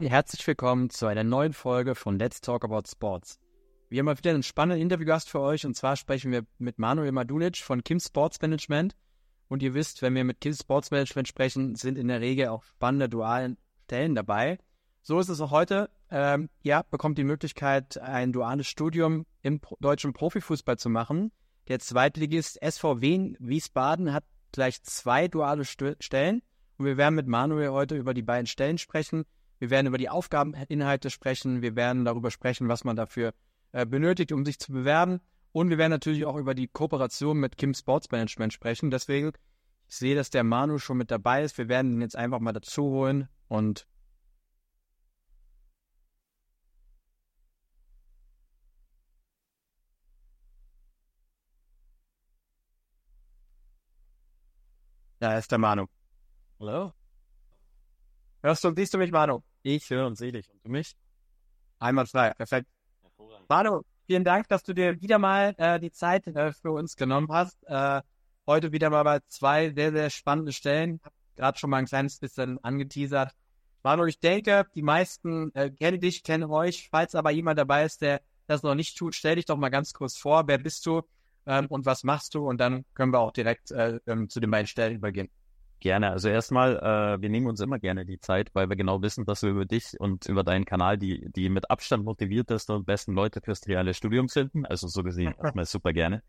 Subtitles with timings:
[0.00, 3.40] Herzlich willkommen zu einer neuen Folge von Let's Talk About Sports.
[3.88, 7.10] Wir haben mal wieder einen spannenden Interviewgast für euch und zwar sprechen wir mit Manuel
[7.10, 8.94] Madulic von Kim Sports Management.
[9.48, 12.62] Und ihr wisst, wenn wir mit Kim Sports Management sprechen, sind in der Regel auch
[12.62, 14.58] spannende dualen Stellen dabei.
[15.02, 15.90] So ist es auch heute.
[16.12, 21.32] Ähm, ihr bekommt die Möglichkeit, ein duales Studium im deutschen Profifußball zu machen.
[21.66, 24.22] Der Zweitligist SVW Wiesbaden hat
[24.52, 26.42] gleich zwei duale St Stellen.
[26.76, 29.24] Und wir werden mit Manuel heute über die beiden Stellen sprechen.
[29.58, 31.62] Wir werden über die Aufgabeninhalte sprechen.
[31.62, 33.34] Wir werden darüber sprechen, was man dafür
[33.72, 35.20] äh, benötigt, um sich zu bewerben.
[35.52, 38.90] Und wir werden natürlich auch über die Kooperation mit Kim Sports Management sprechen.
[38.90, 39.32] Deswegen,
[39.88, 41.58] ich sehe, dass der Manu schon mit dabei ist.
[41.58, 43.86] Wir werden ihn jetzt einfach mal dazu holen und
[55.20, 55.86] Ja, ist der Manu.
[56.60, 56.92] Hallo?
[58.40, 59.42] Hörst du und siehst du mich, Manu?
[59.62, 60.50] Ich höre und sehe dich.
[60.50, 60.94] Und du mich?
[61.78, 62.32] Einmal frei.
[62.34, 62.68] Perfekt.
[63.48, 67.28] Manu, vielen Dank, dass du dir wieder mal äh, die Zeit äh, für uns genommen
[67.30, 67.62] hast.
[67.66, 68.02] Äh,
[68.46, 71.00] heute wieder mal bei zwei sehr, sehr spannenden Stellen.
[71.02, 73.32] Hab gerade schon mal ein kleines bisschen angeteasert.
[73.82, 76.88] Manu, ich denke, die meisten äh, kennen dich, kennen euch.
[76.90, 79.92] Falls aber jemand dabei ist, der das noch nicht tut, stell dich doch mal ganz
[79.92, 80.46] kurz vor.
[80.46, 81.02] Wer bist du
[81.46, 82.46] ähm, und was machst du?
[82.46, 85.30] Und dann können wir auch direkt äh, ähm, zu den beiden Stellen übergehen.
[85.80, 86.10] Gerne.
[86.10, 89.42] Also erstmal, äh, wir nehmen uns immer gerne die Zeit, weil wir genau wissen, dass
[89.42, 93.40] wir über dich und über deinen Kanal die, die mit Abstand motiviertesten und besten Leute
[93.40, 94.66] fürs reale Studium finden.
[94.66, 96.22] Also so gesehen erstmal super gerne.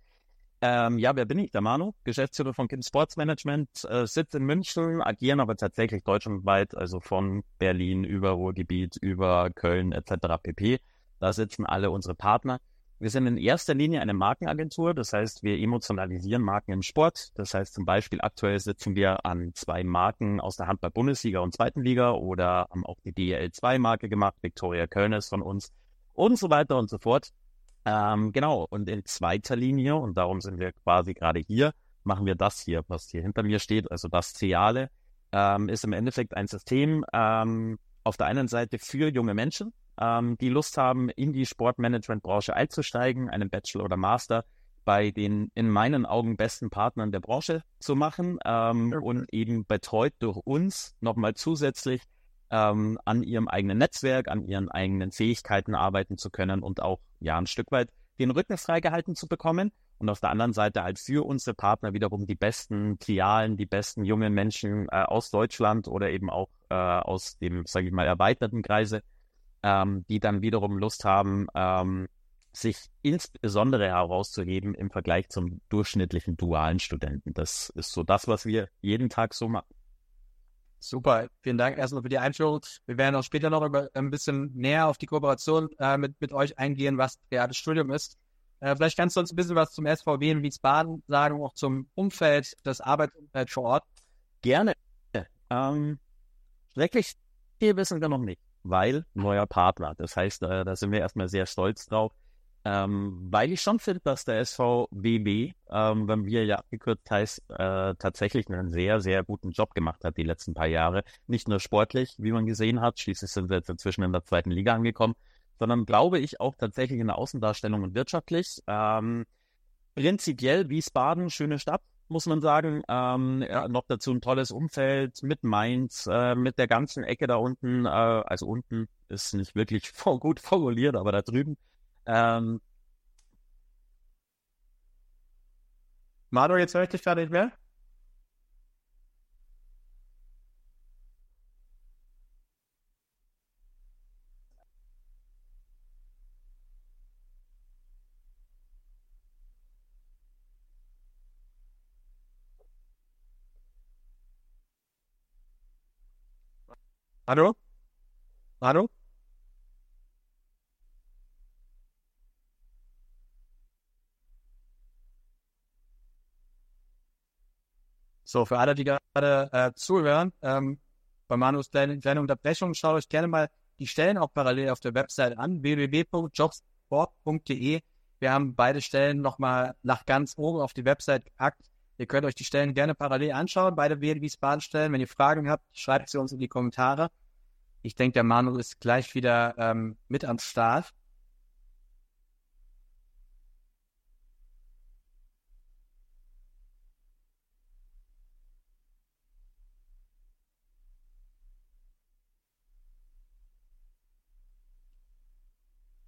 [0.61, 1.51] Ähm, ja, wer bin ich?
[1.51, 6.75] Der Manu, Geschäftsführer von Kind Sports Management, äh, sitze in München, agieren aber tatsächlich deutschlandweit,
[6.75, 10.37] also von Berlin über Ruhrgebiet, über Köln etc.
[10.43, 10.79] pp.
[11.19, 12.59] Da sitzen alle unsere Partner.
[13.01, 17.29] Wir sind in erster Linie eine Markenagentur, das heißt, wir emotionalisieren Marken im Sport.
[17.35, 21.81] Das heißt zum Beispiel, aktuell sitzen wir an zwei Marken aus der Handball-Bundesliga und zweiten
[21.81, 25.71] Liga oder haben auch die DL2-Marke gemacht, Victoria Köln ist von uns
[26.13, 27.29] und so weiter und so fort.
[27.85, 31.71] Ähm, genau, und in zweiter Linie, und darum sind wir quasi gerade hier,
[32.03, 34.89] machen wir das hier, was hier hinter mir steht, also das Ciale,
[35.31, 40.37] ähm, ist im Endeffekt ein System ähm, auf der einen Seite für junge Menschen, ähm,
[40.37, 44.45] die Lust haben, in die Sportmanagement-Branche einzusteigen, einen Bachelor oder Master
[44.85, 49.05] bei den in meinen Augen besten Partnern der Branche zu machen ähm, okay.
[49.05, 52.01] und eben betreut durch uns nochmal zusätzlich
[52.49, 57.37] ähm, an ihrem eigenen Netzwerk, an ihren eigenen Fähigkeiten arbeiten zu können und auch ja
[57.37, 57.89] ein Stück weit
[58.19, 59.71] den Rücken freigehalten zu bekommen.
[59.99, 64.05] Und auf der anderen Seite halt für unsere Partner wiederum die besten Filialen, die besten
[64.05, 68.61] jungen Menschen äh, aus Deutschland oder eben auch äh, aus dem, sage ich mal, erweiterten
[68.61, 69.03] Kreise
[69.63, 72.07] ähm, die dann wiederum Lust haben, ähm,
[72.51, 77.33] sich insbesondere herauszuheben im Vergleich zum durchschnittlichen dualen Studenten.
[77.33, 79.73] Das ist so das, was wir jeden Tag so machen.
[80.79, 82.61] Super, vielen Dank erstmal für die Einführung.
[82.85, 86.31] Wir werden auch später noch über, ein bisschen näher auf die Kooperation äh, mit, mit
[86.31, 88.17] euch eingehen, was reales Studium ist.
[88.61, 91.89] Äh, vielleicht kannst du uns ein bisschen was zum SVW in Wiesbaden sagen, auch zum
[91.95, 93.83] Umfeld, das Arbeitsumfeld vor Ort.
[94.41, 94.73] Gerne.
[95.49, 95.99] Ähm,
[96.73, 97.13] schrecklich
[97.59, 99.95] viel wissen wir noch nicht weil neuer Partner.
[99.97, 102.13] Das heißt, äh, da sind wir erstmal sehr stolz drauf.
[102.65, 107.95] Ähm, weil ich schon finde, dass der SVWB, ähm, wenn wir ja abgekürzt heißt, äh,
[107.97, 111.03] tatsächlich einen sehr, sehr guten Job gemacht hat die letzten paar Jahre.
[111.25, 114.51] Nicht nur sportlich, wie man gesehen hat, schließlich sind wir jetzt inzwischen in der zweiten
[114.51, 115.15] Liga angekommen,
[115.57, 118.59] sondern glaube ich auch tatsächlich in der Außendarstellung und wirtschaftlich.
[118.67, 119.25] Ähm,
[119.95, 122.83] prinzipiell Wiesbaden, schöne Stadt, muss man sagen.
[122.87, 127.35] Ähm, ja, noch dazu ein tolles Umfeld mit Mainz, äh, mit der ganzen Ecke da
[127.35, 127.85] unten.
[127.85, 131.57] Äh, also unten ist nicht wirklich gut formuliert, aber da drüben.
[132.05, 132.61] Ähm,
[136.31, 137.51] Manu, jetzt höre ich dich gerade nicht mehr.
[157.29, 157.53] Hallo?
[158.61, 158.89] Hallo?
[168.23, 170.79] So, für alle, die gerade äh, zuhören, ähm,
[171.27, 175.37] bei Manus kleine, Unterbrechung, schaut euch gerne mal die Stellen auch parallel auf der Website
[175.37, 177.81] an, www.jobsport.de.
[178.19, 181.69] Wir haben beide Stellen nochmal nach ganz oben auf die Website gepackt.
[181.99, 184.91] Ihr könnt euch die Stellen gerne parallel anschauen, beide WL Wiesbaden.
[184.91, 187.11] Wenn ihr Fragen habt, schreibt sie uns in die Kommentare.
[187.81, 190.93] Ich denke, der Manu ist gleich wieder ähm, mit am Start.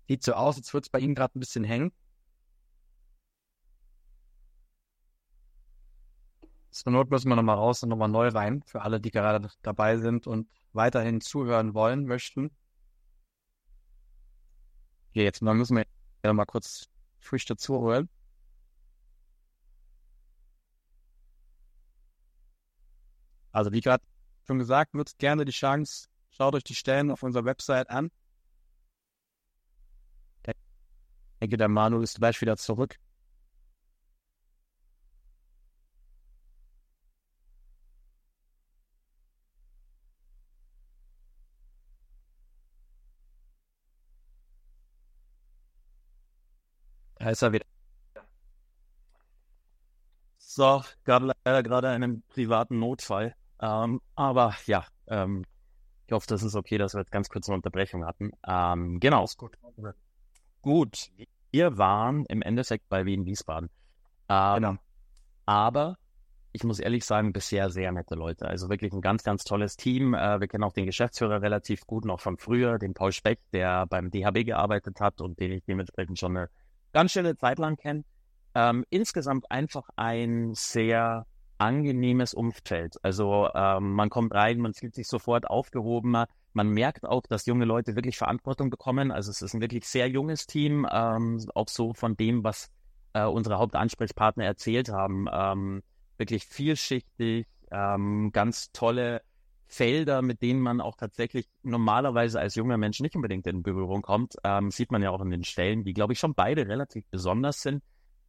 [0.08, 1.92] Sieht so aus, als würde es bei Ihnen gerade ein bisschen hängen.
[6.72, 9.98] Zur Not müssen wir nochmal raus und nochmal neu rein, für alle, die gerade dabei
[9.98, 12.50] sind und weiterhin zuhören wollen, möchten.
[15.10, 15.86] Okay, jetzt müssen wir
[16.24, 16.88] ja mal kurz
[17.20, 18.10] frisch dazu holen.
[23.52, 24.04] Also wie gerade
[24.48, 28.10] schon gesagt, nutzt gerne die Chance, schaut euch die Stellen auf unserer Website an.
[30.48, 30.54] Ich
[31.42, 32.98] denke, der Manu ist gleich wieder zurück.
[47.22, 47.66] Da ist er wieder.
[50.40, 53.36] So, gab leider gerade einen privaten Notfall.
[53.62, 55.46] Ähm, aber ja, ähm,
[56.08, 58.32] ich hoffe, das ist okay, dass wir jetzt ganz kurz eine Unterbrechung hatten.
[58.46, 59.28] Ähm, genau.
[59.38, 59.56] Gut.
[60.64, 61.12] Gut.
[61.52, 63.70] Wir waren im Endeffekt bei Wien Wiesbaden.
[64.28, 64.76] Ähm, genau.
[65.46, 65.98] Aber
[66.54, 68.48] ich muss ehrlich sagen, bisher sehr nette Leute.
[68.48, 70.16] Also wirklich ein ganz, ganz tolles Team.
[70.16, 73.86] Äh, wir kennen auch den Geschäftsführer relativ gut noch von früher, den Paul Speck, der
[73.86, 76.50] beim DHB gearbeitet hat und den ich dementsprechend schon eine
[76.94, 78.04] ganz schöne Zeit lang kenne.
[78.54, 81.26] Ähm, insgesamt einfach ein sehr
[81.58, 82.96] angenehmes Umfeld.
[83.04, 86.26] Also ähm, man kommt rein, man fühlt sich sofort aufgehoben.
[86.54, 89.12] Man merkt auch, dass junge Leute wirklich Verantwortung bekommen.
[89.12, 92.70] Also es ist ein wirklich sehr junges Team, ähm, auch so von dem, was
[93.14, 95.28] äh, unsere Hauptansprechpartner erzählt haben.
[95.32, 95.84] Ähm,
[96.18, 99.22] wirklich vielschichtig, ähm, ganz tolle
[99.72, 104.36] Felder, mit denen man auch tatsächlich normalerweise als junger Mensch nicht unbedingt in Berührung kommt.
[104.44, 107.62] Ähm, sieht man ja auch in den Stellen, die, glaube ich, schon beide relativ besonders
[107.62, 107.82] sind.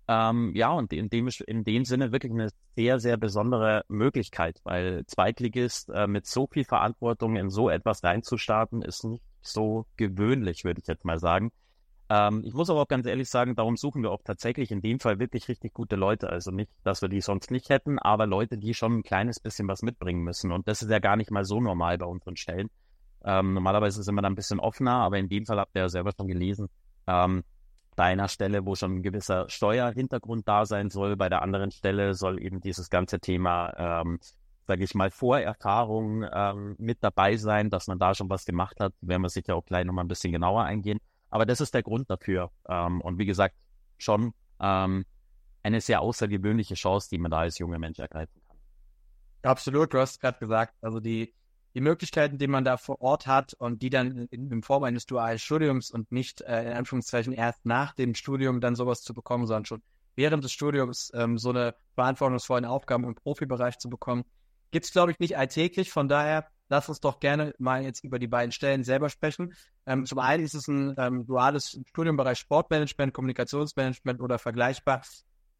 [0.06, 5.04] Ähm, ja, und in dem, in dem Sinne wirklich eine sehr, sehr besondere Möglichkeit, weil
[5.06, 10.80] Zweitligist äh, mit so viel Verantwortung in so etwas reinzustarten, ist nicht so gewöhnlich, würde
[10.80, 11.50] ich jetzt mal sagen.
[12.14, 15.00] Ähm, ich muss aber auch ganz ehrlich sagen, darum suchen wir auch tatsächlich in dem
[15.00, 16.28] Fall wirklich richtig gute Leute.
[16.28, 19.66] Also nicht, dass wir die sonst nicht hätten, aber Leute, die schon ein kleines bisschen
[19.66, 20.52] was mitbringen müssen.
[20.52, 22.68] Und das ist ja gar nicht mal so normal bei unseren Stellen.
[23.24, 25.88] Ähm, normalerweise sind wir da ein bisschen offener, aber in dem Fall habt ihr ja
[25.88, 26.68] selber schon gelesen.
[27.06, 27.44] Ähm,
[27.96, 32.12] bei einer Stelle, wo schon ein gewisser Steuerhintergrund da sein soll, bei der anderen Stelle
[32.12, 34.18] soll eben dieses ganze Thema, ähm,
[34.66, 38.92] sage ich mal, Vorerfahrung ähm, mit dabei sein, dass man da schon was gemacht hat.
[39.00, 40.98] Werden wir sicher auch gleich nochmal ein bisschen genauer eingehen.
[41.32, 42.50] Aber das ist der Grund dafür.
[42.68, 43.56] Ähm, und wie gesagt,
[43.98, 45.04] schon ähm,
[45.62, 48.56] eine sehr außergewöhnliche Chance, die man da als junger Mensch ergreifen kann.
[49.42, 51.34] Absolut, du hast gerade gesagt, also die
[51.74, 55.06] die Möglichkeiten, die man da vor Ort hat und die dann in, in Form eines
[55.06, 59.46] dualen Studiums und nicht äh, in Anführungszeichen erst nach dem Studium dann sowas zu bekommen,
[59.46, 59.82] sondern schon
[60.14, 64.24] während des Studiums ähm, so eine verantwortungsvollen Aufgaben im Profibereich zu bekommen,
[64.70, 65.90] gibt es, glaube ich, nicht alltäglich.
[65.90, 69.52] Von daher, lass uns doch gerne mal jetzt über die beiden Stellen selber sprechen.
[69.84, 75.02] Ähm, zum einen ist es ein ähm, duales Studiumbereich Sportmanagement, Kommunikationsmanagement oder vergleichbar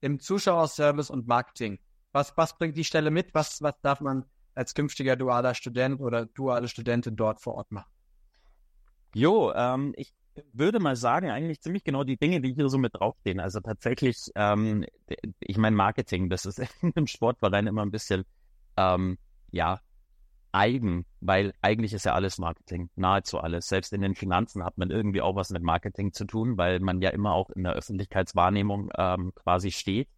[0.00, 1.79] im Zuschauerservice und Marketing.
[2.12, 3.35] Was, was bringt die Stelle mit?
[3.35, 4.25] Was, was darf man
[4.55, 7.93] als künftiger dualer Student oder duale Studentin dort vor Ort machen?
[9.14, 10.14] Jo, ähm, ich
[10.55, 13.38] würde mal sagen, eigentlich ziemlich genau die Dinge, die hier so mit draufstehen.
[13.38, 14.87] Also tatsächlich, ähm,
[15.41, 16.59] ich meine, Marketing, das ist
[16.94, 18.25] im Sportverein immer ein bisschen,
[18.79, 19.19] ähm,
[19.50, 19.79] ja,
[20.52, 23.66] eigen, weil eigentlich ist ja alles Marketing, nahezu alles.
[23.66, 27.00] Selbst in den Finanzen hat man irgendwie auch was mit Marketing zu tun, weil man
[27.00, 30.09] ja immer auch in der Öffentlichkeitswahrnehmung ähm, quasi steht.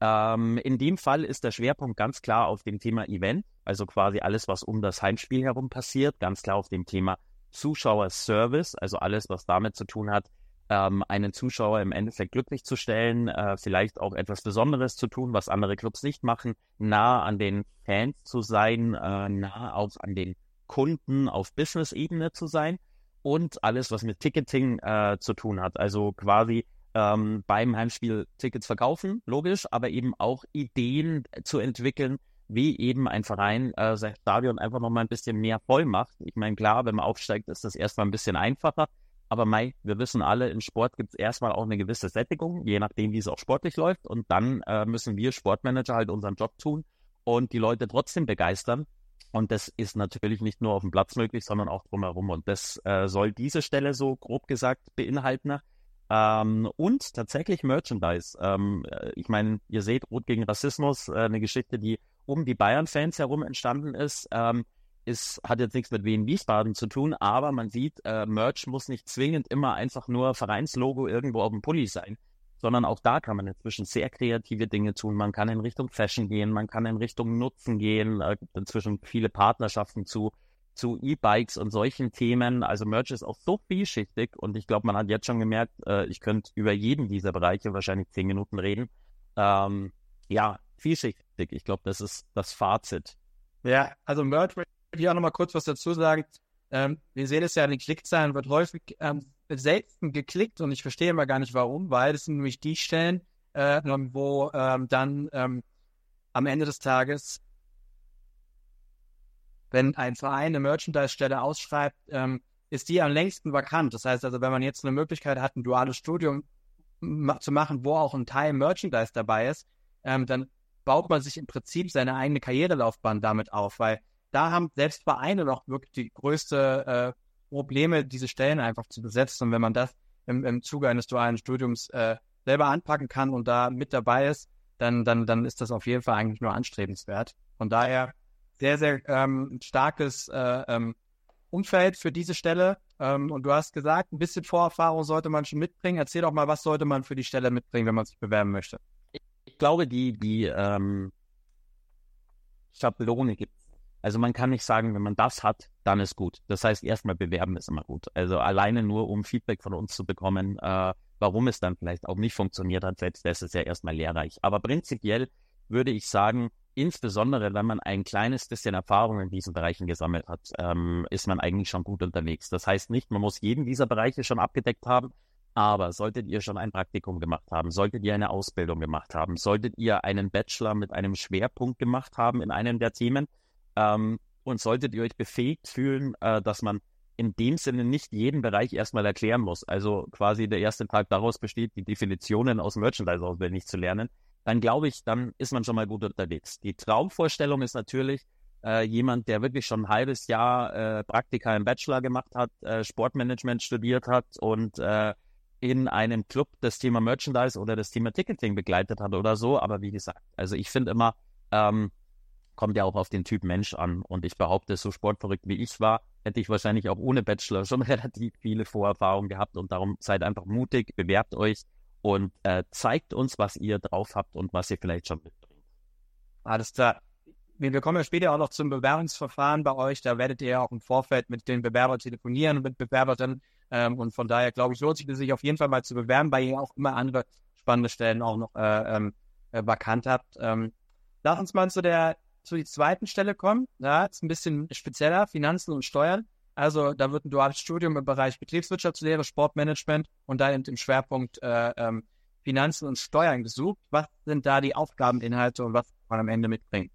[0.00, 4.20] Ähm, in dem Fall ist der Schwerpunkt ganz klar auf dem Thema Event, also quasi
[4.20, 7.18] alles, was um das Heimspiel herum passiert, ganz klar auf dem Thema
[7.50, 10.26] Zuschauerservice, also alles, was damit zu tun hat,
[10.68, 15.32] ähm, einen Zuschauer im Endeffekt glücklich zu stellen, äh, vielleicht auch etwas Besonderes zu tun,
[15.32, 20.14] was andere Clubs nicht machen, nah an den Fans zu sein, äh, nah auch an
[20.14, 20.34] den
[20.66, 22.78] Kunden auf Business-Ebene zu sein
[23.22, 28.66] und alles, was mit Ticketing äh, zu tun hat, also quasi ähm, beim Heimspiel Tickets
[28.66, 32.18] verkaufen, logisch, aber eben auch Ideen zu entwickeln,
[32.48, 36.14] wie eben ein Verein äh, sein Stadion einfach nochmal ein bisschen mehr voll macht.
[36.20, 38.86] Ich meine, klar, wenn man aufsteigt, ist das erstmal ein bisschen einfacher.
[39.28, 42.78] Aber Mai, wir wissen alle, im Sport gibt es erstmal auch eine gewisse Sättigung, je
[42.78, 44.06] nachdem, wie es auch sportlich läuft.
[44.06, 46.84] Und dann äh, müssen wir Sportmanager halt unseren Job tun
[47.24, 48.86] und die Leute trotzdem begeistern.
[49.32, 52.30] Und das ist natürlich nicht nur auf dem Platz möglich, sondern auch drumherum.
[52.30, 55.58] Und das äh, soll diese Stelle so grob gesagt beinhalten.
[56.08, 58.38] Ähm, und tatsächlich Merchandise.
[58.40, 62.54] Ähm, äh, ich meine, ihr seht Rot gegen Rassismus, äh, eine Geschichte, die um die
[62.54, 64.28] Bayern-Fans herum entstanden ist.
[64.30, 64.64] Ähm,
[65.06, 68.88] ist, hat jetzt nichts mit Wien Wiesbaden zu tun, aber man sieht, äh, Merch muss
[68.88, 72.18] nicht zwingend immer einfach nur Vereinslogo irgendwo auf dem Pulli sein,
[72.58, 75.14] sondern auch da kann man inzwischen sehr kreative Dinge tun.
[75.14, 78.98] Man kann in Richtung Fashion gehen, man kann in Richtung Nutzen gehen, äh, gibt inzwischen
[79.02, 80.32] viele Partnerschaften zu
[80.76, 82.62] zu E-Bikes und solchen Themen.
[82.62, 86.06] Also Merch ist auch so vielschichtig und ich glaube, man hat jetzt schon gemerkt, äh,
[86.06, 88.90] ich könnte über jeden dieser Bereiche wahrscheinlich zehn Minuten reden.
[89.36, 89.92] Ähm,
[90.28, 91.52] ja, vielschichtig.
[91.52, 93.16] Ich glaube, das ist das Fazit.
[93.62, 94.54] Ja, also Merch
[95.02, 96.24] ich auch nochmal kurz was dazu sagen.
[96.70, 101.10] Ähm, wir sehen es ja, die Klickzahlen wird häufig ähm, selten geklickt und ich verstehe
[101.10, 103.20] immer gar nicht warum, weil das sind nämlich die Stellen,
[103.52, 105.62] äh, wo ähm, dann ähm,
[106.32, 107.40] am Ende des Tages,
[109.70, 113.94] wenn ein Verein eine Merchandise-Stelle ausschreibt, ähm, ist die am längsten vakant.
[113.94, 116.44] Das heißt also, wenn man jetzt eine Möglichkeit hat, ein duales Studium
[117.00, 119.66] ma zu machen, wo auch ein Teil Merchandise dabei ist,
[120.02, 120.50] ähm, dann
[120.84, 125.44] baut man sich im Prinzip seine eigene Karrierelaufbahn damit auf, weil da haben selbst Vereine
[125.44, 129.44] noch wirklich die größte äh, Probleme, diese Stellen einfach zu besetzen.
[129.44, 129.94] Und wenn man das
[130.26, 134.48] im, im Zuge eines dualen Studiums äh, selber anpacken kann und da mit dabei ist,
[134.78, 137.34] dann, dann, dann ist das auf jeden Fall eigentlich nur anstrebenswert.
[137.56, 138.12] Von daher
[138.58, 140.94] sehr, sehr ähm, starkes äh, ähm,
[141.50, 142.78] Umfeld für diese Stelle.
[142.98, 145.98] Ähm, und du hast gesagt, ein bisschen Vorerfahrung sollte man schon mitbringen.
[145.98, 148.78] Erzähl doch mal, was sollte man für die Stelle mitbringen, wenn man sich bewerben möchte?
[149.44, 151.12] Ich, glaube, die, die ähm,
[152.72, 153.55] Schablone gibt
[154.06, 156.38] also man kann nicht sagen, wenn man das hat, dann ist gut.
[156.46, 158.06] Das heißt, erstmal bewerben ist immer gut.
[158.14, 162.14] Also alleine nur, um Feedback von uns zu bekommen, äh, warum es dann vielleicht auch
[162.14, 164.38] nicht funktioniert hat, selbst das ist ja erstmal lehrreich.
[164.42, 165.28] Aber prinzipiell
[165.66, 170.52] würde ich sagen, insbesondere wenn man ein kleines bisschen Erfahrung in diesen Bereichen gesammelt hat,
[170.56, 172.48] ähm, ist man eigentlich schon gut unterwegs.
[172.48, 175.12] Das heißt nicht, man muss jeden dieser Bereiche schon abgedeckt haben,
[175.54, 179.76] aber solltet ihr schon ein Praktikum gemacht haben, solltet ihr eine Ausbildung gemacht haben, solltet
[179.78, 183.26] ihr einen Bachelor mit einem Schwerpunkt gemacht haben in einem der Themen,
[183.76, 186.80] ähm, und solltet ihr euch befähigt fühlen, äh, dass man
[187.16, 189.64] in dem Sinne nicht jeden Bereich erstmal erklären muss.
[189.64, 194.08] Also quasi der erste Tag daraus besteht, die Definitionen aus Merchandise auswendig zu lernen.
[194.44, 196.60] Dann glaube ich, dann ist man schon mal gut unterwegs.
[196.60, 198.22] Die Traumvorstellung ist natürlich
[198.64, 202.84] äh, jemand, der wirklich schon ein halbes Jahr äh, Praktika im Bachelor gemacht hat, äh,
[202.84, 205.14] Sportmanagement studiert hat und äh,
[205.60, 209.58] in einem Club das Thema Merchandise oder das Thema Ticketing begleitet hat oder so.
[209.58, 211.14] Aber wie gesagt, also ich finde immer,
[211.50, 211.90] ähm,
[212.56, 214.02] kommt ja auch auf den Typ Mensch an.
[214.02, 217.82] Und ich behaupte, so sportverrückt wie ich war, hätte ich wahrscheinlich auch ohne Bachelor schon
[217.82, 219.56] relativ viele Vorerfahrungen gehabt.
[219.56, 221.62] Und darum seid einfach mutig, bewerbt euch
[222.02, 225.62] und äh, zeigt uns, was ihr drauf habt und was ihr vielleicht schon mitbringt.
[226.44, 227.00] Alles klar.
[227.58, 230.02] Wir kommen ja später auch noch zum Bewerbungsverfahren bei euch.
[230.02, 233.40] Da werdet ihr ja auch im Vorfeld mit den Bewerbern telefonieren und mit Bewerberinnen.
[233.70, 236.30] Ähm, und von daher, glaube ich, lohnt sich sich auf jeden Fall mal zu bewerben,
[236.30, 239.14] weil ihr auch immer andere spannende Stellen auch noch äh, ähm,
[239.52, 240.36] äh, vakant habt.
[240.38, 240.72] Ähm,
[241.24, 242.16] lass uns mal zu der
[242.46, 243.66] zu der zweiten Stelle kommen.
[243.78, 246.26] Ja, ist ein bisschen spezieller, Finanzen und Steuern.
[246.54, 251.72] Also da wird ein duales Studium im Bereich Betriebswirtschaftslehre, Sportmanagement und dann im Schwerpunkt äh,
[251.76, 252.04] ähm,
[252.44, 253.78] Finanzen und Steuern gesucht.
[253.90, 256.90] Was sind da die Aufgabeninhalte und was kann man am Ende mitbringen?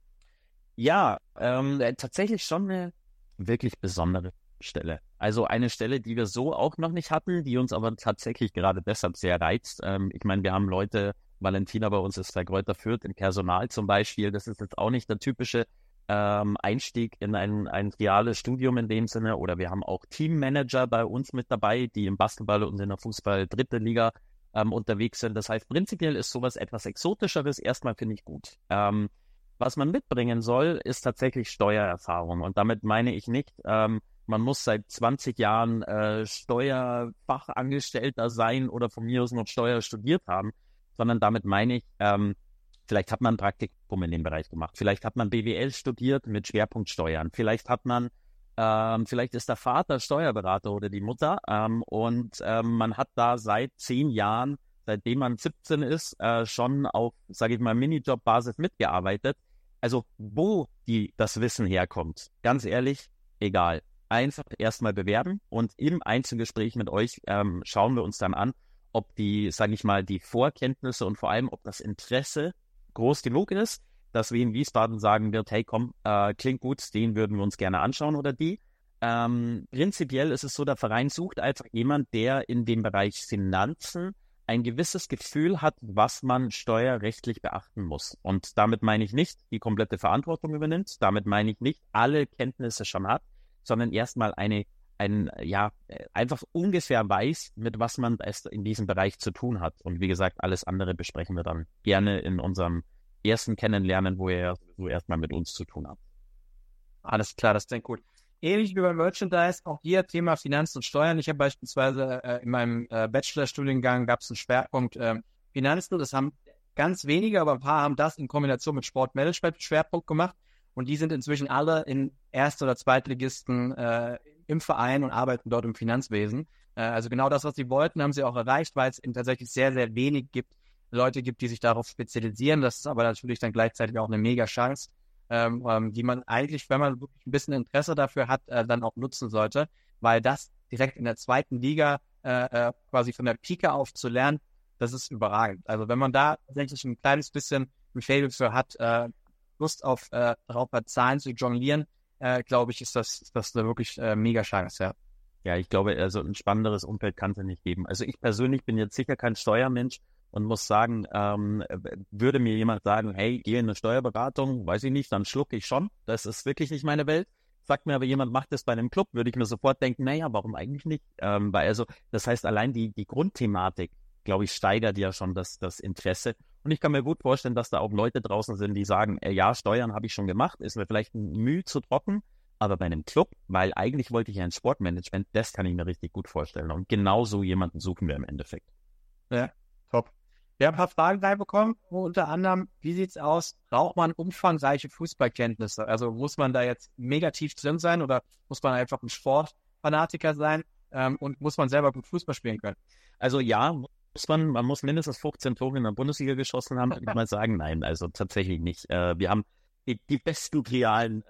[0.75, 2.93] Ja, ähm, äh, tatsächlich schon eine
[3.38, 4.31] wirklich besondere
[4.62, 5.00] Stelle.
[5.17, 8.81] Also eine Stelle, die wir so auch noch nicht hatten, die uns aber tatsächlich gerade
[8.81, 9.81] deshalb sehr reizt.
[9.84, 13.69] Ähm, ich meine, wir haben Leute Valentina bei uns ist bei Kräuter Fürth im Personal
[13.69, 14.31] zum Beispiel.
[14.31, 15.65] Das ist jetzt auch nicht der typische
[16.07, 19.38] ähm, Einstieg in ein, ein reales Studium in dem Sinne.
[19.38, 22.98] Oder wir haben auch Teammanager bei uns mit dabei, die im Basketball und in der
[22.98, 24.12] Fußball dritte Liga
[24.53, 25.36] ähm, unterwegs sind.
[25.36, 27.60] Das heißt, prinzipiell ist sowas etwas Exotischeres.
[27.60, 28.57] Erstmal finde ich gut.
[28.69, 29.10] Ähm,
[29.57, 32.41] was man mitbringen soll, ist tatsächlich Steuererfahrung.
[32.41, 38.89] Und damit meine ich nicht, ähm, man muss seit 20 Jahren äh, Steuerfachangestellter sein oder
[38.89, 40.51] von mir aus noch Steuer studiert haben,
[40.98, 42.36] sondern damit meine ich, ähm,
[42.88, 46.48] vielleicht hat man ein Praktikum in dem Bereich gemacht, vielleicht hat man BWL studiert mit
[46.48, 48.10] Schwerpunkt Steuern, vielleicht hat man,
[48.57, 53.38] ähm, vielleicht ist der Vater Steuerberater oder die Mutter ähm, und ähm, man hat da
[53.38, 59.38] seit zehn Jahren, seitdem man 17 ist, äh, schon auf, sage ich mal, Minijob-Basis mitgearbeitet.
[59.79, 63.81] Also wo die das Wissen herkommt, ganz ehrlich, egal.
[64.10, 68.53] Einfach erstmal bewerben und im Einzelgespräch mit euch ähm, schauen wir uns dann an,
[68.91, 72.53] ob die, sage ich mal, die Vorkenntnisse und vor allem, ob das Interesse
[72.93, 77.15] groß genug ist, dass wir in Wiesbaden sagen wird, hey komm, äh, klingt gut, den
[77.15, 78.60] würden wir uns gerne anschauen oder die.
[79.01, 84.13] Ähm, prinzipiell ist es so, der Verein sucht einfach jemand, der in dem Bereich Finanzen
[84.45, 88.17] ein gewisses Gefühl hat, was man steuerrechtlich beachten muss.
[88.21, 92.86] Und damit meine ich nicht, die komplette Verantwortung übernimmt, damit meine ich nicht, alle Kenntnisse
[92.86, 93.24] schon hat,
[93.63, 94.65] sondern erstmal eine
[95.01, 95.72] ein, ja,
[96.13, 99.74] einfach ungefähr weiß, mit was man es in diesem Bereich zu tun hat.
[99.81, 102.84] Und wie gesagt, alles andere besprechen wir dann gerne in unserem
[103.24, 106.01] ersten Kennenlernen, wo ihr so erstmal mit uns zu tun habt.
[107.01, 108.01] Alles klar, das klingt gut.
[108.43, 111.20] Ähnlich wie beim Merchandise, auch hier Thema Finanzen und Steuern.
[111.20, 115.15] Ich habe beispielsweise äh, in meinem äh, Bachelorstudiengang gab es einen Schwerpunkt äh,
[115.51, 116.00] Finanzen.
[116.00, 116.34] Das haben
[116.75, 120.36] ganz wenige, aber ein paar haben das in Kombination mit Sportmanagement Schwerpunkt gemacht.
[120.74, 124.17] Und die sind inzwischen alle in Erst- oder Zweitligisten äh,
[124.51, 126.48] im Verein und arbeiten dort im Finanzwesen.
[126.75, 129.72] Äh, also genau das, was sie wollten, haben sie auch erreicht, weil es tatsächlich sehr,
[129.72, 130.53] sehr wenig gibt,
[130.91, 132.62] Leute gibt, die sich darauf spezialisieren.
[132.62, 134.89] Das ist aber natürlich dann gleichzeitig auch eine mega Chance,
[135.29, 138.84] ähm, ähm, die man eigentlich, wenn man wirklich ein bisschen Interesse dafür hat, äh, dann
[138.84, 139.70] auch nutzen sollte,
[140.01, 144.10] weil das direkt in der zweiten Liga äh, äh, quasi von der Pike auf zu
[144.10, 144.39] lernen,
[144.79, 145.67] das ist überragend.
[145.67, 149.08] Also wenn man da tatsächlich ein kleines bisschen ein Fable für hat, äh,
[149.60, 151.86] Lust auf äh, darauf hat, Zahlen zu jonglieren,
[152.21, 154.93] äh, glaube ich, ist das, das eine wirklich äh, mega Chance, ja.
[155.43, 157.87] Ja, ich glaube, also ein spannenderes Umfeld kann es nicht geben.
[157.87, 159.99] Also ich persönlich bin jetzt sicher kein Steuermensch
[160.29, 161.63] und muss sagen, ähm,
[162.11, 165.65] würde mir jemand sagen, hey, geh in eine Steuerberatung, weiß ich nicht, dann schlucke ich
[165.65, 165.89] schon.
[166.05, 167.27] Das ist wirklich nicht meine Welt.
[167.63, 170.27] Sagt mir aber jemand, macht das bei einem Club, würde ich mir sofort denken, naja,
[170.31, 171.03] warum eigentlich nicht?
[171.19, 173.91] Ähm, weil also, das heißt, allein die, die Grundthematik,
[174.23, 176.35] glaube ich, steigert ja schon das, das Interesse.
[176.63, 179.31] Und ich kann mir gut vorstellen, dass da auch Leute draußen sind, die sagen, äh,
[179.31, 182.21] ja, Steuern habe ich schon gemacht, ist mir vielleicht ein Mühe zu trocken,
[182.59, 185.87] aber bei einem Club, weil eigentlich wollte ich ja ein Sportmanagement, das kann ich mir
[185.87, 186.69] richtig gut vorstellen.
[186.69, 188.69] Und genau so jemanden suchen wir im Endeffekt.
[189.31, 189.51] Ja,
[189.89, 190.11] top.
[190.57, 193.55] Wir haben ein paar Fragen reinbekommen, unter anderem, wie sieht's aus?
[193.71, 195.87] Braucht man umfangreiche Fußballkenntnisse?
[195.87, 200.63] Also muss man da jetzt negativ drin sein oder muss man einfach ein Sportfanatiker sein
[200.91, 202.77] ähm, und muss man selber gut Fußball spielen können?
[203.17, 203.75] Also ja,
[204.13, 207.27] muss man, man muss mindestens 15 Tore in der Bundesliga geschossen haben, würde ich mal
[207.27, 207.57] sagen.
[207.57, 208.89] Nein, also tatsächlich nicht.
[208.89, 209.45] Äh, wir haben
[209.87, 211.25] die, die besten Trialen, äh,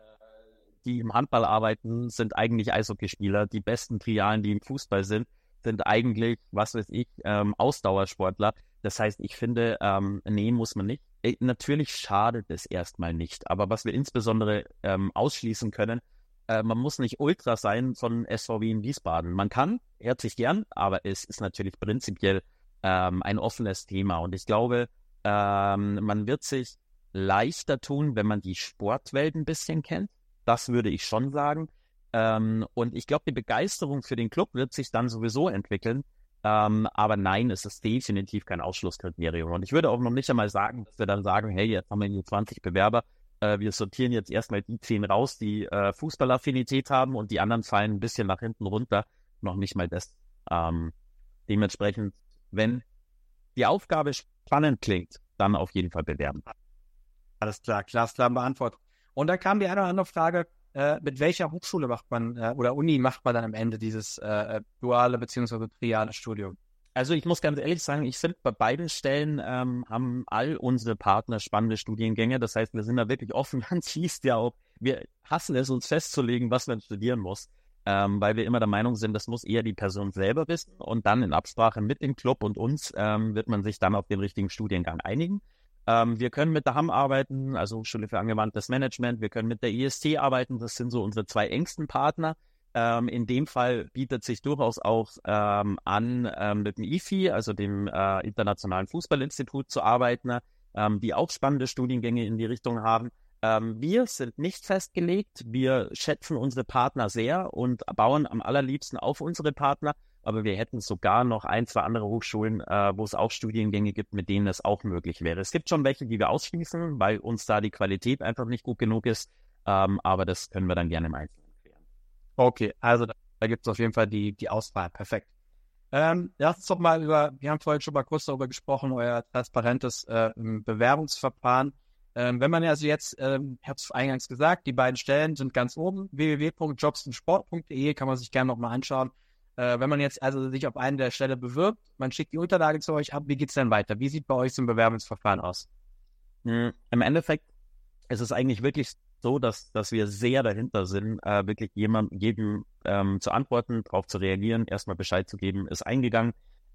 [0.85, 3.47] die im Handball arbeiten, sind eigentlich Eishockeyspieler.
[3.47, 5.27] Die besten Trialen, die im Fußball sind,
[5.63, 8.53] sind eigentlich, was weiß ich, ähm, Ausdauersportler.
[8.81, 11.03] Das heißt, ich finde, ähm, nee, muss man nicht.
[11.21, 13.50] Äh, natürlich schadet es erstmal nicht.
[13.50, 16.01] Aber was wir insbesondere ähm, ausschließen können,
[16.47, 19.31] äh, man muss nicht Ultra sein von SVW in Wiesbaden.
[19.31, 22.41] Man kann, herzlich gern, aber es ist natürlich prinzipiell
[22.83, 24.17] ähm, ein offenes Thema.
[24.17, 24.88] Und ich glaube,
[25.23, 26.77] ähm, man wird sich
[27.13, 30.09] leichter tun, wenn man die Sportwelt ein bisschen kennt.
[30.45, 31.67] Das würde ich schon sagen.
[32.13, 36.03] Ähm, und ich glaube, die Begeisterung für den Club wird sich dann sowieso entwickeln.
[36.43, 39.51] Ähm, aber nein, es ist definitiv kein Ausschlusskriterium.
[39.51, 42.01] Und ich würde auch noch nicht einmal sagen, dass wir dann sagen, hey, jetzt haben
[42.01, 43.03] wir hier 20 Bewerber.
[43.39, 47.63] Äh, wir sortieren jetzt erstmal die 10 raus, die äh, Fußballaffinität haben und die anderen
[47.63, 49.05] fallen ein bisschen nach hinten runter.
[49.41, 50.15] Noch nicht mal das.
[50.50, 50.94] Ähm,
[51.48, 52.15] dementsprechend
[52.51, 52.83] wenn
[53.55, 56.44] die Aufgabe spannend klingt, dann auf jeden Fall bewerben.
[57.40, 58.79] Alles klar, klar beantwortet.
[59.14, 62.53] Und dann kam die eine oder andere Frage, äh, mit welcher Hochschule macht man äh,
[62.55, 65.68] oder Uni macht man dann am Ende dieses äh, duale bzw.
[65.79, 66.57] triale Studium?
[66.94, 70.96] Also ich muss ganz ehrlich sagen, ich finde bei beiden Stellen ähm, haben all unsere
[70.96, 72.40] Partner spannende Studiengänge.
[72.40, 73.66] Das heißt, wir sind da wirklich offen.
[73.70, 77.50] Man siehst ja auch, wir hassen es, uns festzulegen, was man studieren muss
[77.85, 81.05] ähm, weil wir immer der Meinung sind, das muss eher die Person selber wissen und
[81.05, 84.20] dann in Absprache mit dem Club und uns ähm, wird man sich dann auf den
[84.20, 85.41] richtigen Studiengang einigen.
[85.87, 89.63] Ähm, wir können mit der HAM arbeiten, also Hochschule für angewandtes Management, wir können mit
[89.63, 92.35] der IST arbeiten, das sind so unsere zwei engsten Partner.
[92.74, 97.51] Ähm, in dem Fall bietet sich durchaus auch ähm, an, ähm, mit dem IFI, also
[97.53, 100.37] dem äh, Internationalen Fußballinstitut, zu arbeiten,
[101.00, 103.09] die auch spannende Studiengänge in die Richtung haben.
[103.42, 105.44] Ähm, wir sind nicht festgelegt.
[105.46, 109.94] Wir schätzen unsere Partner sehr und bauen am allerliebsten auf unsere Partner.
[110.24, 114.14] Aber wir hätten sogar noch ein, zwei andere Hochschulen, äh, wo es auch Studiengänge gibt,
[114.14, 115.40] mit denen es auch möglich wäre.
[115.40, 118.77] Es gibt schon welche, die wir ausschließen, weil uns da die Qualität einfach nicht gut
[118.77, 119.32] genug ist.
[119.66, 121.82] Ähm, aber das können wir dann gerne im Einzelnen klären.
[122.36, 124.92] Okay, also da, da gibt es auf jeden Fall die, die Auswahl.
[124.92, 125.27] Perfekt.
[125.92, 129.25] Ähm, lass uns doch mal über, wir haben vorhin schon mal kurz darüber gesprochen, euer
[129.32, 131.74] transparentes äh, Bewerbungsverfahren.
[132.15, 135.53] Ähm, wenn man also jetzt, ähm, ich habe es eingangs gesagt, die beiden Stellen sind
[135.53, 139.11] ganz oben, www.jobsandsport.de, kann man sich gerne nochmal anschauen.
[139.55, 142.79] Äh, wenn man jetzt also sich auf eine der Stelle bewirbt, man schickt die Unterlage
[142.79, 144.00] zu euch ab, wie geht's denn weiter?
[144.00, 145.69] Wie sieht bei euch so ein Bewerbungsverfahren aus?
[146.43, 147.45] Hm, Im Endeffekt
[148.09, 152.65] ist es eigentlich wirklich so, dass, dass wir sehr dahinter sind, äh, wirklich jemand, jedem
[152.85, 156.33] ähm, zu antworten, darauf zu reagieren, erstmal Bescheid zu geben, ist eingegangen.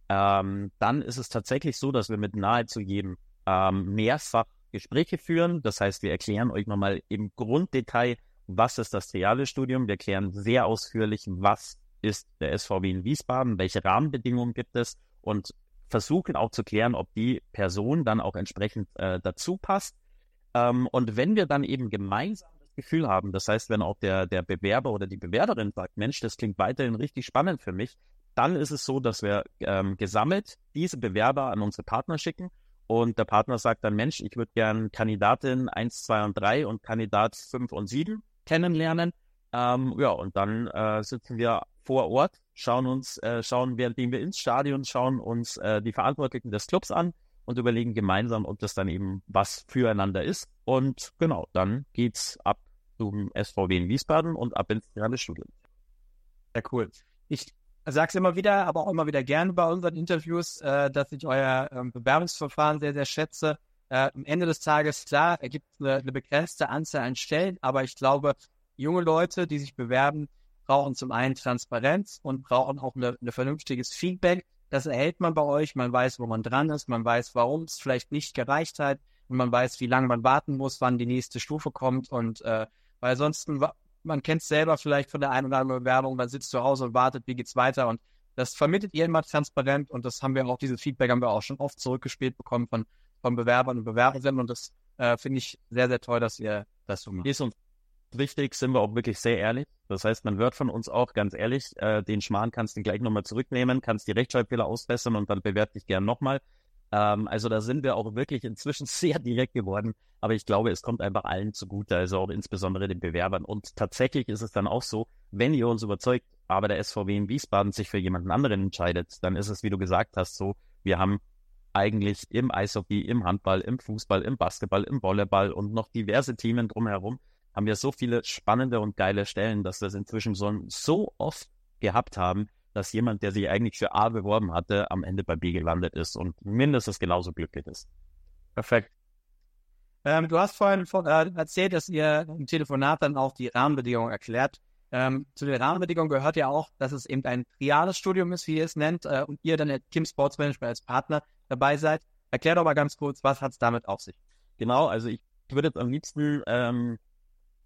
[0.08, 5.62] Ähm, dann ist es tatsächlich so, dass wir mit nahezu jedem ähm, mehrfach Gespräche führen.
[5.62, 9.86] Das heißt, wir erklären euch nochmal im Grunddetail, was ist das Triale-Studium.
[9.86, 15.50] Wir erklären sehr ausführlich, was ist der SVW in Wiesbaden, welche Rahmenbedingungen gibt es und
[15.88, 19.96] versuchen auch zu klären, ob die Person dann auch entsprechend äh, dazu passt.
[20.54, 24.26] Ähm, und wenn wir dann eben gemeinsam das Gefühl haben, das heißt, wenn auch der,
[24.26, 27.96] der Bewerber oder die Bewerberin sagt, Mensch, das klingt weiterhin richtig spannend für mich,
[28.34, 32.50] dann ist es so, dass wir ähm, gesammelt diese Bewerber an unsere Partner schicken
[32.86, 36.82] und der Partner sagt dann, Mensch, ich würde gern Kandidatin 1, 2 und 3 und
[36.82, 39.12] Kandidat 5 und 7 kennenlernen.
[39.52, 44.20] Ähm, ja, und dann äh, sitzen wir vor Ort, schauen uns, äh, schauen, währenddem wir
[44.20, 47.12] ins Stadion schauen, uns äh, die Verantwortlichen des Clubs an
[47.44, 50.48] und überlegen gemeinsam, ob das dann eben was füreinander ist.
[50.64, 52.58] Und genau, dann geht's ab
[52.98, 55.48] zum SVW in Wiesbaden und ab ins reale Studium.
[56.54, 56.90] Sehr cool.
[57.28, 57.46] Ich
[57.94, 61.26] sage es immer wieder, aber auch immer wieder gerne bei unseren Interviews, äh, dass ich
[61.26, 63.58] euer ähm, Bewerbungsverfahren sehr, sehr schätze.
[63.88, 67.94] Äh, am Ende des Tages, klar, ergibt eine, eine begrenzte Anzahl an Stellen, aber ich
[67.94, 68.34] glaube,
[68.76, 70.28] junge Leute, die sich bewerben,
[70.66, 74.44] brauchen zum einen Transparenz und brauchen auch ein vernünftiges Feedback.
[74.68, 75.76] Das erhält man bei euch.
[75.76, 76.88] Man weiß, wo man dran ist.
[76.88, 78.98] Man weiß, warum es vielleicht nicht gereicht hat.
[79.28, 82.10] Und man weiß, wie lange man warten muss, wann die nächste Stufe kommt.
[82.10, 82.66] Und äh,
[83.00, 83.60] weil ansonsten
[84.06, 86.86] man kennt es selber vielleicht von der einen oder anderen Bewerbung, man sitzt zu Hause
[86.86, 88.00] und wartet, wie geht's weiter und
[88.36, 91.42] das vermittelt ihr immer transparent und das haben wir auch, dieses Feedback haben wir auch
[91.42, 92.84] schon oft zurückgespielt bekommen von,
[93.22, 97.02] von Bewerbern und Bewerberinnen und das äh, finde ich sehr, sehr toll, dass ihr das
[97.02, 97.26] so macht.
[97.26, 97.54] Ist uns
[98.12, 99.66] wichtig, sind wir auch wirklich sehr ehrlich.
[99.88, 103.00] Das heißt, man hört von uns auch ganz ehrlich, äh, den Schmarrn kannst du gleich
[103.00, 106.40] nochmal zurücknehmen, kannst die Rechtschreibfehler ausbessern und dann bewerte dich gern nochmal.
[106.96, 109.94] Ähm, also da sind wir auch wirklich inzwischen sehr direkt geworden.
[110.20, 113.44] Aber ich glaube, es kommt einfach allen zugute, also auch insbesondere den Bewerbern.
[113.44, 117.28] Und tatsächlich ist es dann auch so, wenn ihr uns überzeugt, aber der SVW in
[117.28, 120.98] Wiesbaden sich für jemanden anderen entscheidet, dann ist es, wie du gesagt hast, so, wir
[120.98, 121.20] haben
[121.74, 126.68] eigentlich im Eishockey, im Handball, im Fußball, im Basketball, im Volleyball und noch diverse Themen
[126.68, 127.18] drumherum,
[127.54, 131.50] haben wir so viele spannende und geile Stellen, dass wir es inzwischen so, so oft
[131.80, 135.52] gehabt haben, dass jemand, der sich eigentlich für A beworben hatte, am Ende bei B
[135.52, 137.88] gelandet ist und mindestens genauso glücklich ist.
[138.54, 138.92] Perfekt.
[140.04, 144.12] Ähm, du hast vorhin von, äh, erzählt, dass ihr im Telefonat dann auch die Rahmenbedingungen
[144.12, 144.58] erklärt.
[144.92, 148.58] Ähm, zu den Rahmenbedingungen gehört ja auch, dass es eben ein triales Studium ist, wie
[148.58, 152.02] ihr es nennt, äh, und ihr dann at Kim Sports Management als Partner dabei seid.
[152.30, 154.16] Erklär doch mal ganz kurz, was hat es damit auf sich?
[154.58, 156.98] Genau, also ich würde jetzt am liebsten ähm,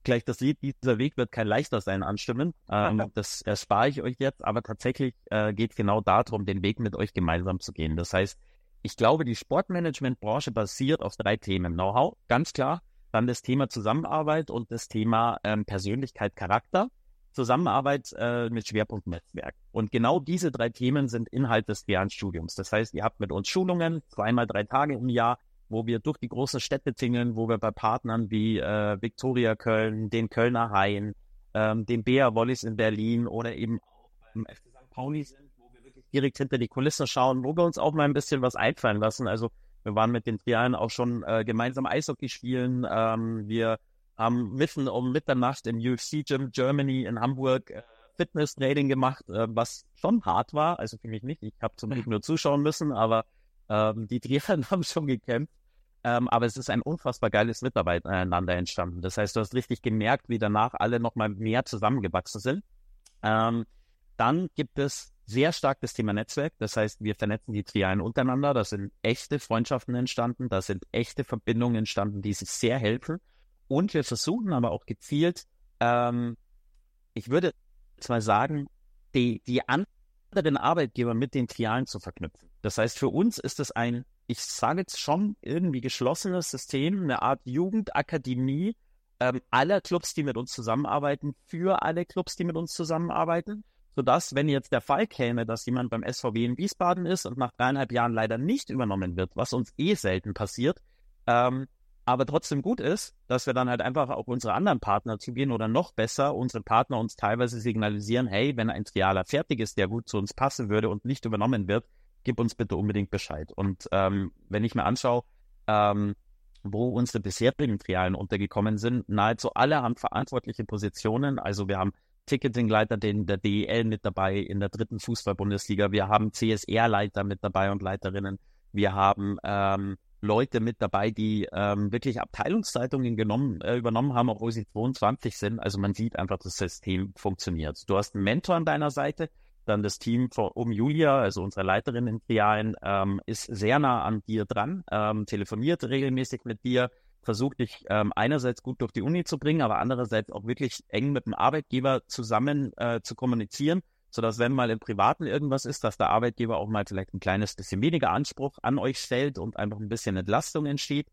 [0.05, 2.55] gleich das Lied, dieser Weg wird kein leichter sein, anstimmen.
[2.71, 6.97] Ähm, das erspare ich euch jetzt, aber tatsächlich äh, geht genau darum, den Weg mit
[6.97, 7.97] euch gemeinsam zu gehen.
[7.97, 8.39] Das heißt,
[8.83, 11.75] ich glaube, die Sportmanagement-Branche basiert auf drei Themen.
[11.75, 12.83] Know-how, ganz klar.
[13.13, 16.89] Dann das Thema Zusammenarbeit und das Thema ähm, Persönlichkeit, Charakter.
[17.33, 19.55] Zusammenarbeit äh, mit Schwerpunkt Netzwerk.
[19.71, 22.55] Und genau diese drei Themen sind Inhalt des dualen Studiums.
[22.55, 25.39] Das heißt, ihr habt mit uns Schulungen, zweimal drei Tage im Jahr,
[25.70, 30.11] wo wir durch die großen Städte tingeln, wo wir bei Partnern wie äh, Viktoria Köln,
[30.11, 31.14] den Kölner Hain,
[31.54, 34.90] ähm, den Bea Wollis in Berlin oder eben auch beim FC St.
[34.90, 38.04] Pauli sind, wo wir wirklich direkt hinter die Kulissen schauen, wo wir uns auch mal
[38.04, 39.28] ein bisschen was einfallen lassen.
[39.28, 39.50] Also
[39.85, 42.87] wir waren mit den Trialen auch schon äh, gemeinsam Eishockey spielen.
[42.90, 43.78] Ähm, wir
[44.16, 47.83] haben mitten um Mitternacht im UFC Gym Germany in Hamburg äh,
[48.16, 50.78] Fitness-Training gemacht, äh, was schon hart war.
[50.78, 51.42] Also für mich nicht.
[51.42, 53.24] Ich habe zum Glück nur zuschauen müssen, aber
[53.70, 55.54] ähm, die Trialen haben schon gekämpft.
[56.03, 59.03] Ähm, aber es ist ein unfassbar geiles Miteinander entstanden.
[59.03, 62.65] Das heißt, du hast richtig gemerkt, wie danach alle nochmal mehr zusammengewachsen sind.
[63.23, 63.67] Ähm,
[64.17, 66.55] dann gibt es sehr stark das Thema Netzwerk.
[66.59, 68.53] Das heißt, wir vernetzen die Trialen untereinander.
[68.55, 70.49] Da sind echte Freundschaften entstanden.
[70.49, 73.19] Da sind echte Verbindungen entstanden, die sich sehr helfen.
[73.69, 75.45] Und wir versuchen aber auch gezielt,
[75.79, 76.37] ähm,
[77.15, 77.53] ich würde
[78.09, 78.67] mal sagen,
[79.15, 82.49] die, die anderen Arbeitgeber mit den Trialen zu verknüpfen.
[82.63, 87.21] Das heißt, für uns ist es ein ich sage jetzt schon irgendwie geschlossenes System, eine
[87.21, 88.77] Art Jugendakademie
[89.19, 93.64] ähm, aller Clubs, die mit uns zusammenarbeiten, für alle Clubs, die mit uns zusammenarbeiten,
[93.97, 97.51] sodass, wenn jetzt der Fall käme, dass jemand beim SVW in Wiesbaden ist und nach
[97.57, 100.79] dreieinhalb Jahren leider nicht übernommen wird, was uns eh selten passiert,
[101.27, 101.66] ähm,
[102.05, 105.66] aber trotzdem gut ist, dass wir dann halt einfach auf unsere anderen Partner zugehen oder
[105.66, 110.09] noch besser unsere Partner uns teilweise signalisieren, hey, wenn ein Trialer fertig ist, der gut
[110.09, 111.85] zu uns passen würde und nicht übernommen wird,
[112.24, 113.52] gib uns bitte unbedingt Bescheid.
[113.54, 115.22] Und ähm, wenn ich mir anschaue,
[115.66, 116.14] ähm,
[116.62, 121.38] wo unsere bisherigen Trialen untergekommen sind, nahezu alle haben verantwortliche Positionen.
[121.38, 121.92] Also wir haben
[122.26, 125.90] Ticketingleiter den der DEL mit dabei in der dritten Fußball-Bundesliga.
[125.90, 128.38] Wir haben CSR-Leiter mit dabei und Leiterinnen.
[128.72, 134.52] Wir haben ähm, Leute mit dabei, die ähm, wirklich Abteilungszeitungen genommen, äh, übernommen haben, obwohl
[134.52, 135.59] sie 22 sind.
[135.59, 137.83] Also man sieht einfach, das System funktioniert.
[137.88, 139.30] Du hast einen Mentor an deiner Seite,
[139.70, 144.22] dann das Team um Julia, also unsere Leiterin in Trialen, ähm, ist sehr nah an
[144.26, 146.90] dir dran, ähm, telefoniert regelmäßig mit dir,
[147.22, 151.12] versucht dich ähm, einerseits gut durch die Uni zu bringen, aber andererseits auch wirklich eng
[151.12, 155.96] mit dem Arbeitgeber zusammen äh, zu kommunizieren, sodass wenn mal im Privaten irgendwas ist, dass
[155.96, 159.78] der Arbeitgeber auch mal vielleicht ein kleines bisschen weniger Anspruch an euch stellt und einfach
[159.78, 161.06] ein bisschen Entlastung entsteht.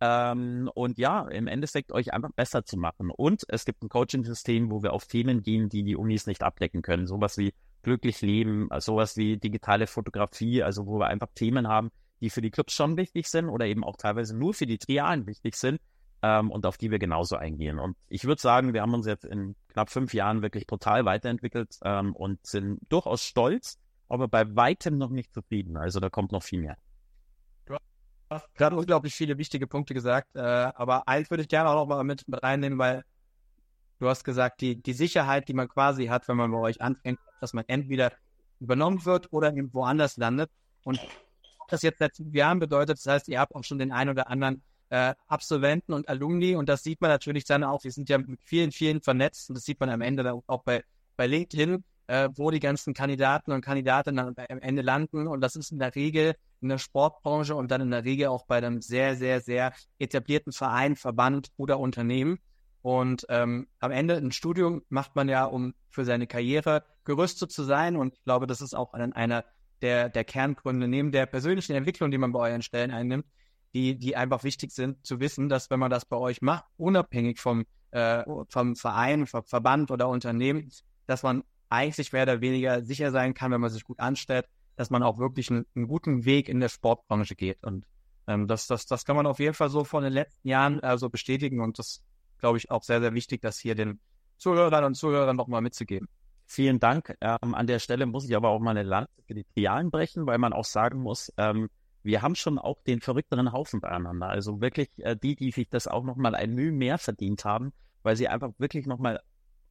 [0.00, 3.10] Ähm, und ja, im Endeffekt euch einfach besser zu machen.
[3.10, 6.82] Und es gibt ein Coaching-System, wo wir auf Themen gehen, die die Unis nicht abdecken
[6.82, 7.06] können.
[7.06, 11.90] Sowas wie glücklich leben, also sowas wie digitale Fotografie, also wo wir einfach Themen haben,
[12.20, 15.26] die für die Clubs schon wichtig sind oder eben auch teilweise nur für die Trialen
[15.26, 15.80] wichtig sind
[16.22, 17.78] ähm, und auf die wir genauso eingehen.
[17.78, 21.78] Und ich würde sagen, wir haben uns jetzt in knapp fünf Jahren wirklich total weiterentwickelt
[21.84, 25.76] ähm, und sind durchaus stolz, aber bei weitem noch nicht zufrieden.
[25.76, 26.76] Also da kommt noch viel mehr.
[27.66, 27.76] Du
[28.30, 31.86] hast gerade unglaublich viele wichtige Punkte gesagt, äh, aber eins würde ich gerne auch noch
[31.86, 33.04] mal mit, reinnehmen, weil
[34.02, 37.20] Du hast gesagt, die, die Sicherheit, die man quasi hat, wenn man bei euch anfängt,
[37.42, 38.12] dass man entweder
[38.60, 40.50] übernommen wird oder irgendwo anders landet.
[40.84, 41.00] Und
[41.68, 44.28] das jetzt seit fünf Jahren bedeutet, das heißt, ihr habt auch schon den einen oder
[44.28, 48.18] anderen äh, Absolventen und Alumni und das sieht man natürlich dann auch, wir sind ja
[48.18, 50.84] mit vielen, vielen vernetzt und das sieht man am Ende auch bei,
[51.16, 55.72] bei LinkedIn, äh, wo die ganzen Kandidaten und Kandidatinnen am Ende landen und das ist
[55.72, 59.16] in der Regel in der Sportbranche und dann in der Regel auch bei einem sehr,
[59.16, 62.38] sehr, sehr etablierten Verein, Verband oder Unternehmen.
[62.82, 67.62] Und ähm, am Ende ein Studium macht man ja, um für seine Karriere gerüstet zu
[67.62, 67.96] sein.
[67.96, 69.44] Und ich glaube, das ist auch ein, einer
[69.82, 73.26] der, der Kerngründe neben der persönlichen Entwicklung, die man bei euren Stellen einnimmt,
[73.74, 77.40] die, die einfach wichtig sind zu wissen, dass wenn man das bei euch macht, unabhängig
[77.40, 80.70] vom, äh, vom Verein, vom Verband oder Unternehmen,
[81.06, 84.90] dass man eigentlich mehr oder weniger sicher sein kann, wenn man sich gut anstellt, dass
[84.90, 87.62] man auch wirklich einen, einen guten Weg in der Sportbranche geht.
[87.64, 87.86] Und
[88.26, 90.98] ähm, das, das, das kann man auf jeden Fall so von den letzten Jahren äh,
[90.98, 91.60] so bestätigen.
[91.60, 92.02] Und das
[92.42, 94.00] glaube ich auch sehr, sehr wichtig, das hier den
[94.36, 96.08] Zuhörern und Zuhörern nochmal mitzugeben.
[96.46, 97.16] Vielen Dank.
[97.20, 100.26] Ähm, an der Stelle muss ich aber auch mal eine Lanze für die Trialen brechen,
[100.26, 101.70] weil man auch sagen muss, ähm,
[102.02, 104.28] wir haben schon auch den verrückteren Haufen beieinander.
[104.28, 108.16] Also wirklich äh, die, die sich das auch nochmal ein Mühe mehr verdient haben, weil
[108.16, 109.20] sie einfach wirklich nochmal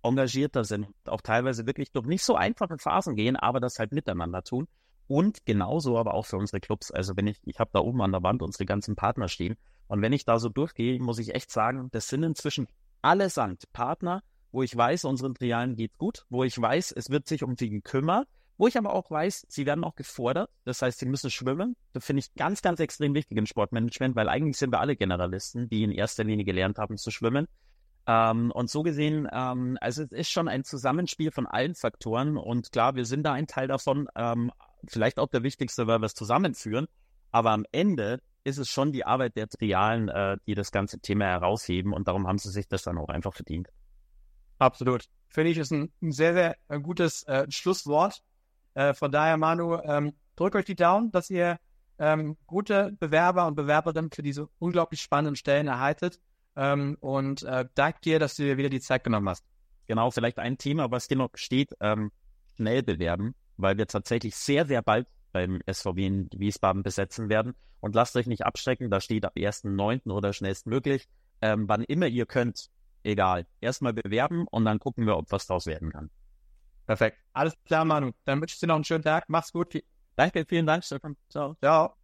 [0.01, 4.41] engagierter sind, auch teilweise wirklich durch nicht so einfache Phasen gehen, aber das halt miteinander
[4.43, 4.67] tun.
[5.07, 6.89] Und genauso aber auch für unsere Clubs.
[6.89, 9.57] Also wenn ich, ich habe da oben an der Wand unsere ganzen Partner stehen.
[9.91, 12.69] Und wenn ich da so durchgehe, muss ich echt sagen, das sind inzwischen
[13.01, 14.23] allesamt Partner,
[14.53, 17.69] wo ich weiß, unseren Trialen geht gut, wo ich weiß, es wird sich um sie
[17.69, 18.25] gekümmert,
[18.57, 20.49] wo ich aber auch weiß, sie werden auch gefordert.
[20.63, 21.75] Das heißt, sie müssen schwimmen.
[21.91, 25.67] Das finde ich ganz, ganz extrem wichtig im Sportmanagement, weil eigentlich sind wir alle Generalisten,
[25.67, 27.49] die in erster Linie gelernt haben zu schwimmen.
[28.07, 32.71] Ähm, und so gesehen, ähm, also es ist schon ein Zusammenspiel von allen Faktoren und
[32.71, 34.53] klar, wir sind da ein Teil davon, ähm,
[34.87, 36.87] vielleicht auch der wichtigste, weil wir es zusammenführen,
[37.33, 41.25] aber am Ende ist es schon die Arbeit der Trialen, äh, die das ganze Thema
[41.25, 43.67] herausheben und darum haben sie sich das dann auch einfach verdient.
[44.59, 45.05] Absolut.
[45.29, 48.21] Finde ich, ist ein, ein sehr, sehr äh, gutes äh, Schlusswort.
[48.73, 51.57] Äh, von daher, Manu, ähm, drückt euch die Daumen, dass ihr
[51.97, 56.19] ähm, gute Bewerber und Bewerberinnen für diese unglaublich spannenden Stellen erhaltet.
[56.55, 59.45] Ähm, und äh, danke dir, dass du dir wieder die Zeit genommen hast.
[59.87, 62.11] Genau, vielleicht ein Thema, was dir noch steht, ähm,
[62.55, 67.55] schnell bewerben, weil wir tatsächlich sehr, sehr bald beim SVW in Wiesbaden besetzen werden.
[67.79, 70.11] Und lasst euch nicht abschrecken, da steht ab 1.9.
[70.11, 71.07] oder schnellstmöglich.
[71.41, 72.69] Ähm, wann immer ihr könnt,
[73.03, 73.47] egal.
[73.59, 76.11] Erstmal bewerben und dann gucken wir, ob was daraus werden kann.
[76.85, 77.17] Perfekt.
[77.33, 78.11] Alles klar, Manu.
[78.25, 79.25] Dann wünsche ich dir noch einen schönen Tag.
[79.27, 79.81] Mach's gut.
[80.15, 81.15] Danke, vielen Dank, Stefan.
[81.29, 81.55] Ciao.
[81.61, 82.00] Ciao.